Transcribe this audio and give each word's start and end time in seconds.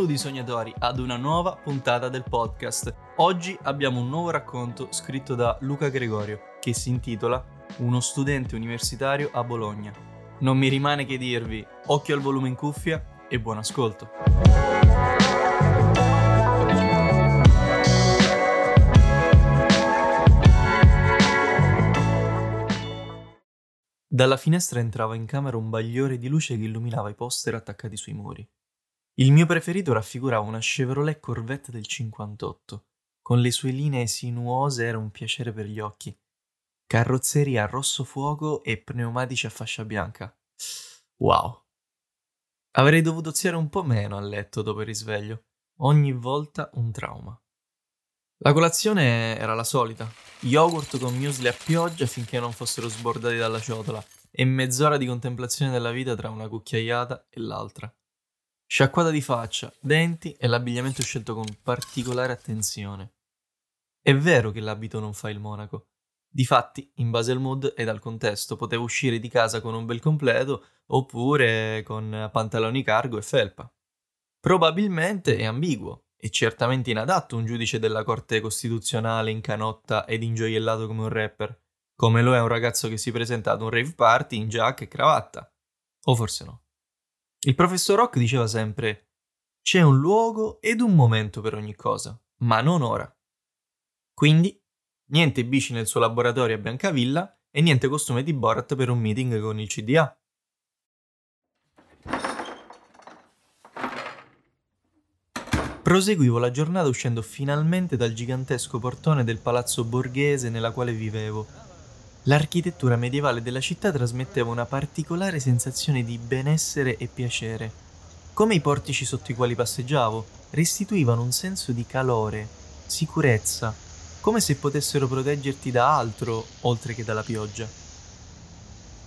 Benvenuti 0.00 0.26
sognatori 0.26 0.74
ad 0.78 0.98
una 0.98 1.18
nuova 1.18 1.56
puntata 1.56 2.08
del 2.08 2.24
podcast. 2.26 2.94
Oggi 3.16 3.54
abbiamo 3.64 4.00
un 4.00 4.08
nuovo 4.08 4.30
racconto 4.30 4.88
scritto 4.92 5.34
da 5.34 5.58
Luca 5.60 5.90
Gregorio 5.90 6.56
che 6.58 6.72
si 6.72 6.88
intitola 6.88 7.44
Uno 7.80 8.00
studente 8.00 8.54
universitario 8.54 9.28
a 9.30 9.44
Bologna. 9.44 9.92
Non 10.38 10.56
mi 10.56 10.68
rimane 10.68 11.04
che 11.04 11.18
dirvi 11.18 11.62
occhio 11.88 12.14
al 12.14 12.22
volume 12.22 12.48
in 12.48 12.54
cuffia 12.54 13.26
e 13.28 13.38
buon 13.38 13.58
ascolto. 13.58 14.08
Dalla 24.08 24.38
finestra 24.38 24.80
entrava 24.80 25.14
in 25.14 25.26
camera 25.26 25.58
un 25.58 25.68
bagliore 25.68 26.16
di 26.16 26.28
luce 26.28 26.56
che 26.56 26.64
illuminava 26.64 27.10
i 27.10 27.14
poster 27.14 27.54
attaccati 27.54 27.98
sui 27.98 28.14
muri. 28.14 28.48
Il 29.20 29.32
mio 29.32 29.44
preferito 29.44 29.92
raffigurava 29.92 30.46
una 30.46 30.60
Chevrolet 30.60 31.20
Corvette 31.20 31.70
del 31.70 31.86
58. 31.86 32.86
Con 33.20 33.40
le 33.40 33.50
sue 33.50 33.70
linee 33.70 34.06
sinuose 34.06 34.86
era 34.86 34.96
un 34.96 35.10
piacere 35.10 35.52
per 35.52 35.66
gli 35.66 35.78
occhi. 35.78 36.18
Carrozzeria 36.86 37.66
rosso 37.66 38.04
fuoco 38.04 38.62
e 38.62 38.78
pneumatici 38.78 39.44
a 39.44 39.50
fascia 39.50 39.84
bianca. 39.84 40.34
Wow. 41.18 41.66
Avrei 42.78 43.02
dovuto 43.02 43.28
oziare 43.28 43.56
un 43.56 43.68
po' 43.68 43.82
meno 43.82 44.16
a 44.16 44.22
letto 44.22 44.62
dopo 44.62 44.80
il 44.80 44.86
risveglio. 44.86 45.44
Ogni 45.80 46.12
volta 46.12 46.70
un 46.74 46.90
trauma. 46.90 47.38
La 48.38 48.54
colazione 48.54 49.36
era 49.36 49.52
la 49.52 49.64
solita. 49.64 50.10
Yogurt 50.40 50.98
con 50.98 51.14
muesli 51.14 51.46
a 51.46 51.52
pioggia 51.52 52.06
finché 52.06 52.40
non 52.40 52.52
fossero 52.52 52.88
sbordati 52.88 53.36
dalla 53.36 53.60
ciotola 53.60 54.02
e 54.30 54.46
mezz'ora 54.46 54.96
di 54.96 55.04
contemplazione 55.04 55.70
della 55.70 55.90
vita 55.90 56.14
tra 56.16 56.30
una 56.30 56.48
cucchiaiata 56.48 57.26
e 57.28 57.38
l'altra. 57.40 57.94
Sciacquata 58.72 59.10
di 59.10 59.20
faccia, 59.20 59.74
denti 59.80 60.30
e 60.34 60.46
l'abbigliamento 60.46 61.02
scelto 61.02 61.34
con 61.34 61.44
particolare 61.60 62.32
attenzione. 62.32 63.14
È 64.00 64.14
vero 64.14 64.52
che 64.52 64.60
l'abito 64.60 65.00
non 65.00 65.12
fa 65.12 65.28
il 65.28 65.40
monaco. 65.40 65.88
Difatti, 66.32 66.88
in 66.98 67.10
base 67.10 67.32
al 67.32 67.40
mood 67.40 67.74
e 67.76 67.82
al 67.82 67.98
contesto, 67.98 68.54
potevo 68.54 68.84
uscire 68.84 69.18
di 69.18 69.28
casa 69.28 69.60
con 69.60 69.74
un 69.74 69.86
bel 69.86 69.98
completo 69.98 70.66
oppure 70.86 71.82
con 71.82 72.30
pantaloni 72.32 72.84
cargo 72.84 73.18
e 73.18 73.22
felpa. 73.22 73.68
Probabilmente 74.38 75.36
è 75.36 75.46
ambiguo 75.46 76.04
e 76.16 76.30
certamente 76.30 76.92
inadatto 76.92 77.36
un 77.36 77.46
giudice 77.46 77.80
della 77.80 78.04
Corte 78.04 78.40
Costituzionale 78.40 79.32
in 79.32 79.40
canotta 79.40 80.06
ed 80.06 80.22
ingioiellato 80.22 80.86
come 80.86 81.02
un 81.02 81.08
rapper, 81.08 81.60
come 81.96 82.22
lo 82.22 82.36
è 82.36 82.40
un 82.40 82.46
ragazzo 82.46 82.88
che 82.88 82.98
si 82.98 83.10
presenta 83.10 83.50
ad 83.50 83.62
un 83.62 83.70
rave 83.70 83.94
party 83.94 84.36
in 84.36 84.48
giacca 84.48 84.84
e 84.84 84.88
cravatta. 84.88 85.52
O 86.04 86.14
forse 86.14 86.44
no. 86.44 86.62
Il 87.42 87.54
professor 87.54 87.96
Rock 87.96 88.18
diceva 88.18 88.46
sempre: 88.46 89.12
C'è 89.62 89.80
un 89.80 89.98
luogo 89.98 90.60
ed 90.60 90.82
un 90.82 90.94
momento 90.94 91.40
per 91.40 91.54
ogni 91.54 91.74
cosa, 91.74 92.20
ma 92.40 92.60
non 92.60 92.82
ora. 92.82 93.10
Quindi, 94.12 94.62
niente 95.06 95.46
bici 95.46 95.72
nel 95.72 95.86
suo 95.86 96.00
laboratorio 96.00 96.56
a 96.56 96.58
Biancavilla 96.58 97.40
e 97.50 97.62
niente 97.62 97.88
costume 97.88 98.22
di 98.22 98.34
Borat 98.34 98.76
per 98.76 98.90
un 98.90 98.98
meeting 98.98 99.40
con 99.40 99.58
il 99.58 99.68
CDA. 99.68 100.14
Proseguivo 105.82 106.38
la 106.38 106.50
giornata 106.50 106.88
uscendo 106.88 107.22
finalmente 107.22 107.96
dal 107.96 108.12
gigantesco 108.12 108.78
portone 108.78 109.24
del 109.24 109.38
palazzo 109.38 109.82
borghese 109.84 110.50
nella 110.50 110.72
quale 110.72 110.92
vivevo 110.92 111.46
L'architettura 112.24 112.96
medievale 112.96 113.40
della 113.40 113.60
città 113.60 113.90
trasmetteva 113.90 114.50
una 114.50 114.66
particolare 114.66 115.40
sensazione 115.40 116.04
di 116.04 116.18
benessere 116.18 116.98
e 116.98 117.06
piacere. 117.06 117.72
Come 118.34 118.54
i 118.54 118.60
portici 118.60 119.06
sotto 119.06 119.32
i 119.32 119.34
quali 119.34 119.54
passeggiavo, 119.54 120.26
restituivano 120.50 121.22
un 121.22 121.32
senso 121.32 121.72
di 121.72 121.86
calore, 121.86 122.46
sicurezza, 122.84 123.74
come 124.20 124.40
se 124.40 124.56
potessero 124.56 125.06
proteggerti 125.06 125.70
da 125.70 125.96
altro 125.96 126.44
oltre 126.62 126.94
che 126.94 127.04
dalla 127.04 127.22
pioggia. 127.22 127.66